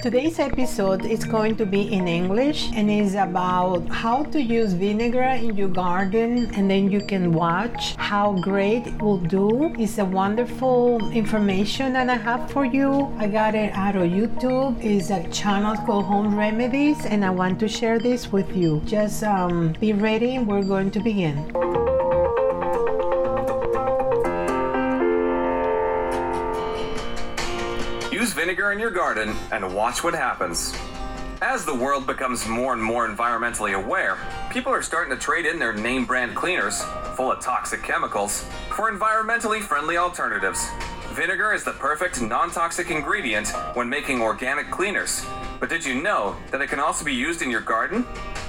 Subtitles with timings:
[0.00, 5.24] Today's episode is going to be in English and is about how to use vinegar
[5.24, 9.74] in your garden and then you can watch how great it will do.
[9.76, 13.12] It's a wonderful information that I have for you.
[13.18, 14.78] I got it out of YouTube.
[14.84, 18.80] It's a channel called Home Remedies and I want to share this with you.
[18.86, 20.38] Just um, be ready.
[20.38, 21.67] We're going to begin.
[28.48, 30.74] Vinegar in your garden and watch what happens.
[31.42, 34.16] As the world becomes more and more environmentally aware,
[34.50, 36.82] people are starting to trade in their name brand cleaners,
[37.14, 40.66] full of toxic chemicals, for environmentally friendly alternatives.
[41.10, 45.26] Vinegar is the perfect non toxic ingredient when making organic cleaners.
[45.60, 48.06] But did you know that it can also be used in your garden?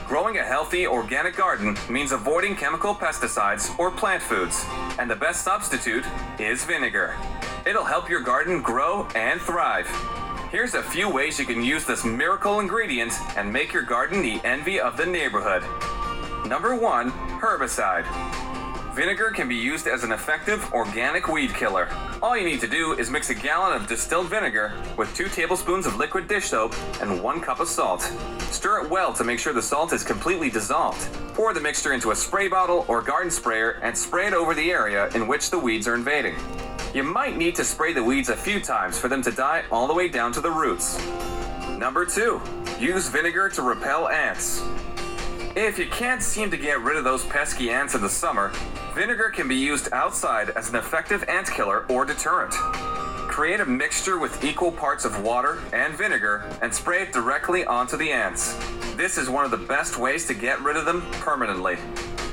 [0.07, 4.65] Growing a healthy organic garden means avoiding chemical pesticides or plant foods,
[4.99, 6.03] and the best substitute
[6.39, 7.15] is vinegar.
[7.65, 9.87] It'll help your garden grow and thrive.
[10.51, 14.41] Here's a few ways you can use this miracle ingredient and make your garden the
[14.43, 15.63] envy of the neighborhood.
[16.47, 18.05] Number one, herbicide.
[18.99, 21.87] Vinegar can be used as an effective organic weed killer.
[22.21, 25.85] All you need to do is mix a gallon of distilled vinegar with 2 tablespoons
[25.85, 28.01] of liquid dish soap and 1 cup of salt.
[28.51, 30.99] Stir it well to make sure the salt is completely dissolved.
[31.33, 34.69] Pour the mixture into a spray bottle or garden sprayer and spray it over the
[34.69, 36.35] area in which the weeds are invading.
[36.93, 39.87] You might need to spray the weeds a few times for them to die all
[39.87, 40.99] the way down to the roots.
[41.77, 42.41] Number 2.
[42.81, 44.61] Use vinegar to repel ants.
[45.55, 48.51] If you can't seem to get rid of those pesky ants in the summer,
[48.93, 52.53] vinegar can be used outside as an effective ant killer or deterrent.
[53.39, 57.95] Create a mixture with equal parts of water and vinegar and spray it directly onto
[57.95, 58.53] the ants.
[58.97, 61.77] This is one of the best ways to get rid of them permanently.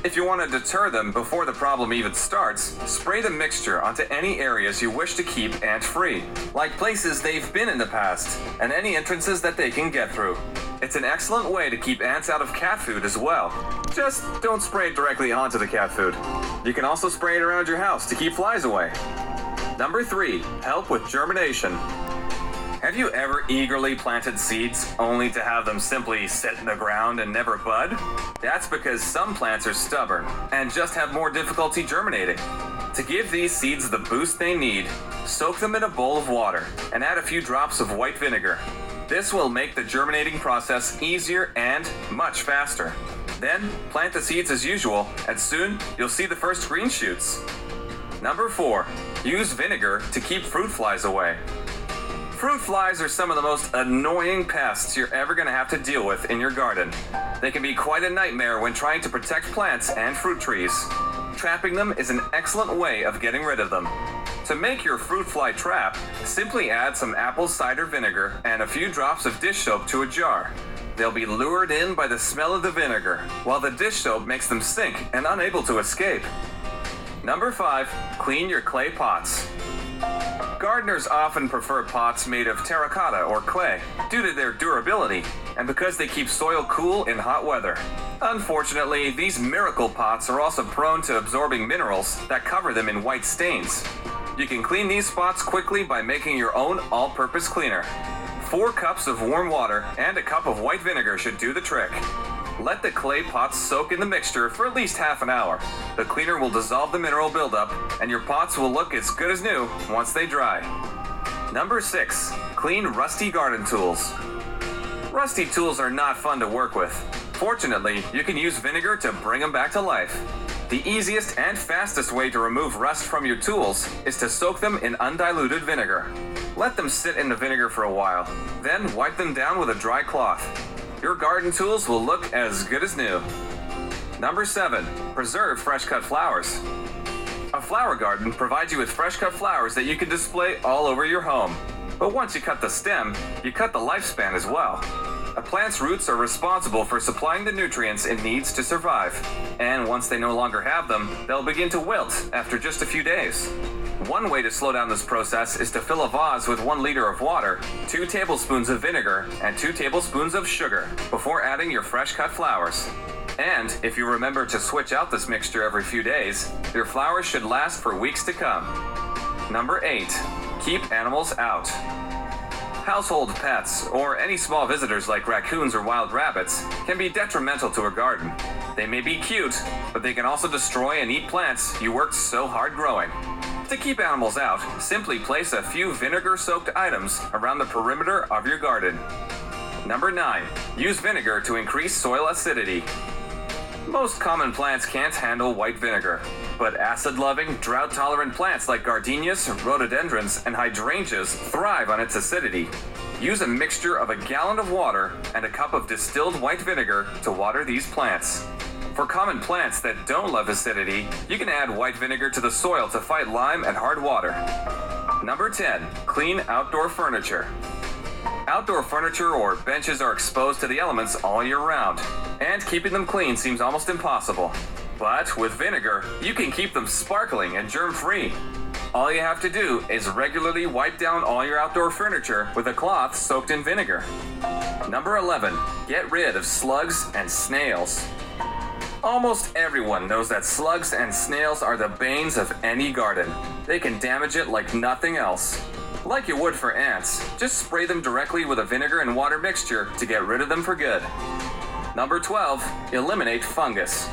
[0.03, 4.03] If you want to deter them before the problem even starts, spray the mixture onto
[4.11, 8.37] any areas you wish to keep ant free, like places they've been in the past,
[8.59, 10.37] and any entrances that they can get through.
[10.81, 13.53] It's an excellent way to keep ants out of cat food as well.
[13.93, 16.17] Just don't spray it directly onto the cat food.
[16.65, 18.91] You can also spray it around your house to keep flies away.
[19.77, 20.39] Number 3.
[20.63, 21.71] Help with germination.
[22.81, 27.19] Have you ever eagerly planted seeds only to have them simply sit in the ground
[27.19, 27.95] and never bud?
[28.41, 32.37] That's because some plants are stubborn and just have more difficulty germinating.
[32.95, 34.87] To give these seeds the boost they need,
[35.27, 38.57] soak them in a bowl of water and add a few drops of white vinegar.
[39.07, 42.93] This will make the germinating process easier and much faster.
[43.39, 47.43] Then plant the seeds as usual, and soon you'll see the first green shoots.
[48.21, 48.85] Number 4.
[49.23, 51.37] Use vinegar to keep fruit flies away.
[52.31, 55.77] Fruit flies are some of the most annoying pests you're ever going to have to
[55.77, 56.91] deal with in your garden.
[57.41, 60.71] They can be quite a nightmare when trying to protect plants and fruit trees.
[61.35, 63.87] Trapping them is an excellent way of getting rid of them.
[64.45, 68.89] To make your fruit fly trap, simply add some apple cider vinegar and a few
[68.91, 70.51] drops of dish soap to a jar.
[70.95, 74.47] They'll be lured in by the smell of the vinegar, while the dish soap makes
[74.47, 76.23] them sink and unable to escape.
[77.27, 77.89] Number 5.
[78.19, 79.45] Clean your clay pots.
[80.59, 85.25] Gardeners often prefer pots made of terracotta or clay due to their durability
[85.57, 87.77] and because they keep soil cool in hot weather.
[88.21, 93.25] Unfortunately, these miracle pots are also prone to absorbing minerals that cover them in white
[93.25, 93.83] stains.
[94.37, 97.83] You can clean these spots quickly by making your own all purpose cleaner.
[98.43, 101.91] Four cups of warm water and a cup of white vinegar should do the trick.
[102.59, 105.59] Let the clay pots soak in the mixture for at least half an hour.
[105.95, 109.43] The cleaner will dissolve the mineral buildup, and your pots will look as good as
[109.43, 110.61] new once they dry.
[111.53, 112.33] Number 6.
[112.55, 114.11] Clean rusty garden tools.
[115.11, 116.91] Rusty tools are not fun to work with.
[117.33, 120.19] Fortunately, you can use vinegar to bring them back to life.
[120.69, 124.79] The easiest and fastest way to remove rust from your tools is to soak them
[124.79, 126.11] in undiluted vinegar.
[126.57, 128.27] Let them sit in the vinegar for a while,
[128.63, 130.66] then wipe them down with a dry cloth.
[131.01, 133.21] Your garden tools will look as good as new.
[134.19, 134.83] Number 7.
[135.13, 136.59] Preserve fresh cut flowers.
[137.53, 141.05] A flower garden provides you with fresh cut flowers that you can display all over
[141.05, 141.55] your home.
[141.99, 144.83] But once you cut the stem, you cut the lifespan as well.
[145.37, 149.13] A plant's roots are responsible for supplying the nutrients it needs to survive.
[149.59, 153.03] And once they no longer have them, they'll begin to wilt after just a few
[153.03, 153.53] days.
[154.05, 157.09] One way to slow down this process is to fill a vase with one liter
[157.09, 157.59] of water,
[157.89, 162.87] two tablespoons of vinegar, and two tablespoons of sugar before adding your fresh cut flowers.
[163.39, 167.43] And if you remember to switch out this mixture every few days, your flowers should
[167.43, 168.65] last for weeks to come.
[169.51, 170.07] Number 8.
[170.63, 171.67] Keep animals out.
[172.85, 177.87] Household pets, or any small visitors like raccoons or wild rabbits, can be detrimental to
[177.87, 178.31] a garden.
[178.75, 179.59] They may be cute,
[179.91, 183.09] but they can also destroy and eat plants you worked so hard growing.
[183.69, 188.47] To keep animals out, simply place a few vinegar soaked items around the perimeter of
[188.47, 188.97] your garden.
[189.85, 190.43] Number 9.
[190.77, 192.81] Use vinegar to increase soil acidity.
[193.85, 196.21] Most common plants can't handle white vinegar,
[196.57, 202.69] but acid loving, drought tolerant plants like gardenias, rhododendrons, and hydrangeas thrive on its acidity.
[203.19, 207.05] Use a mixture of a gallon of water and a cup of distilled white vinegar
[207.23, 208.47] to water these plants.
[208.97, 212.89] For common plants that don't love acidity, you can add white vinegar to the soil
[212.89, 214.31] to fight lime and hard water.
[215.23, 215.85] Number 10.
[216.07, 217.47] Clean outdoor furniture.
[218.47, 221.99] Outdoor furniture or benches are exposed to the elements all year round,
[222.41, 224.51] and keeping them clean seems almost impossible.
[224.97, 228.33] But with vinegar, you can keep them sparkling and germ free.
[228.95, 232.73] All you have to do is regularly wipe down all your outdoor furniture with a
[232.73, 234.03] cloth soaked in vinegar.
[234.89, 235.55] Number 11.
[235.87, 238.03] Get rid of slugs and snails.
[239.07, 243.31] Almost everyone knows that slugs and snails are the banes of any garden.
[243.65, 245.63] They can damage it like nothing else.
[246.05, 249.87] Like you would for ants, just spray them directly with a vinegar and water mixture
[249.97, 251.01] to get rid of them for good.
[251.95, 252.61] Number 12.
[252.91, 254.07] Eliminate fungus.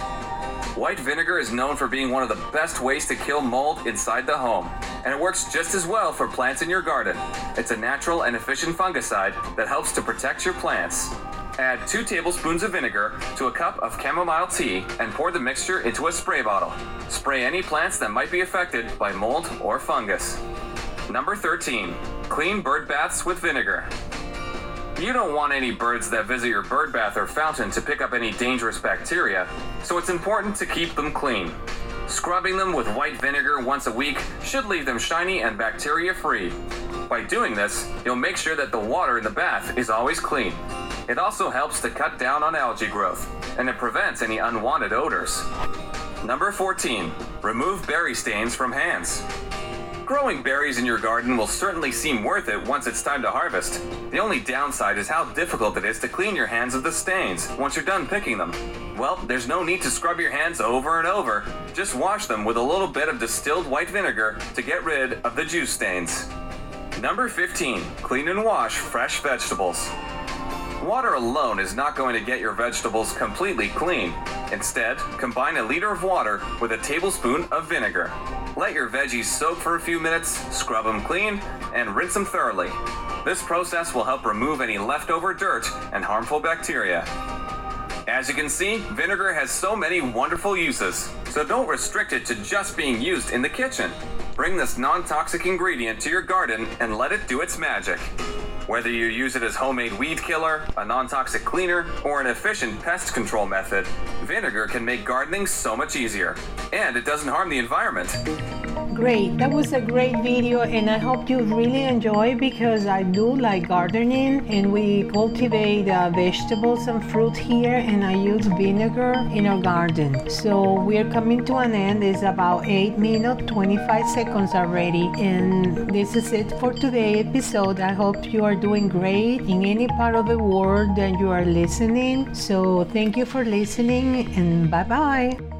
[0.76, 4.26] White vinegar is known for being one of the best ways to kill mold inside
[4.26, 4.70] the home,
[5.04, 7.16] and it works just as well for plants in your garden.
[7.56, 11.10] It's a natural and efficient fungicide that helps to protect your plants.
[11.58, 15.80] Add 2 tablespoons of vinegar to a cup of chamomile tea and pour the mixture
[15.82, 16.72] into a spray bottle.
[17.08, 20.42] Spray any plants that might be affected by mold or fungus.
[21.08, 21.94] Number 13.
[22.24, 23.88] Clean bird baths with vinegar.
[25.00, 28.14] You don't want any birds that visit your bird bath or fountain to pick up
[28.14, 29.46] any dangerous bacteria,
[29.84, 31.52] so it's important to keep them clean.
[32.08, 36.52] Scrubbing them with white vinegar once a week should leave them shiny and bacteria free.
[37.08, 40.52] By doing this, you'll make sure that the water in the bath is always clean.
[41.06, 43.28] It also helps to cut down on algae growth,
[43.58, 45.42] and it prevents any unwanted odors.
[46.24, 47.12] Number 14.
[47.42, 49.22] Remove berry stains from hands.
[50.06, 53.82] Growing berries in your garden will certainly seem worth it once it's time to harvest.
[54.10, 57.50] The only downside is how difficult it is to clean your hands of the stains
[57.58, 58.52] once you're done picking them.
[58.96, 61.44] Well, there's no need to scrub your hands over and over.
[61.74, 65.36] Just wash them with a little bit of distilled white vinegar to get rid of
[65.36, 66.28] the juice stains.
[67.00, 67.82] Number 15.
[68.02, 69.90] Clean and wash fresh vegetables.
[70.84, 74.12] Water alone is not going to get your vegetables completely clean.
[74.52, 78.12] Instead, combine a liter of water with a tablespoon of vinegar.
[78.54, 81.40] Let your veggies soak for a few minutes, scrub them clean,
[81.74, 82.68] and rinse them thoroughly.
[83.24, 87.06] This process will help remove any leftover dirt and harmful bacteria.
[88.06, 92.34] As you can see, vinegar has so many wonderful uses, so don't restrict it to
[92.42, 93.90] just being used in the kitchen.
[94.36, 97.98] Bring this non toxic ingredient to your garden and let it do its magic.
[98.66, 102.80] Whether you use it as homemade weed killer, a non toxic cleaner, or an efficient
[102.80, 103.86] pest control method,
[104.24, 106.34] vinegar can make gardening so much easier.
[106.72, 108.08] And it doesn't harm the environment.
[108.94, 113.34] Great, that was a great video, and I hope you really enjoy because I do
[113.34, 119.46] like gardening and we cultivate uh, vegetables and fruit here, and I use vinegar in
[119.46, 120.30] our garden.
[120.30, 122.04] So we're coming to an end.
[122.04, 127.80] It's about 8 minutes 25 seconds already, and this is it for today's episode.
[127.80, 131.44] I hope you are doing great in any part of the world that you are
[131.44, 132.32] listening.
[132.32, 135.53] So thank you for listening, and bye bye.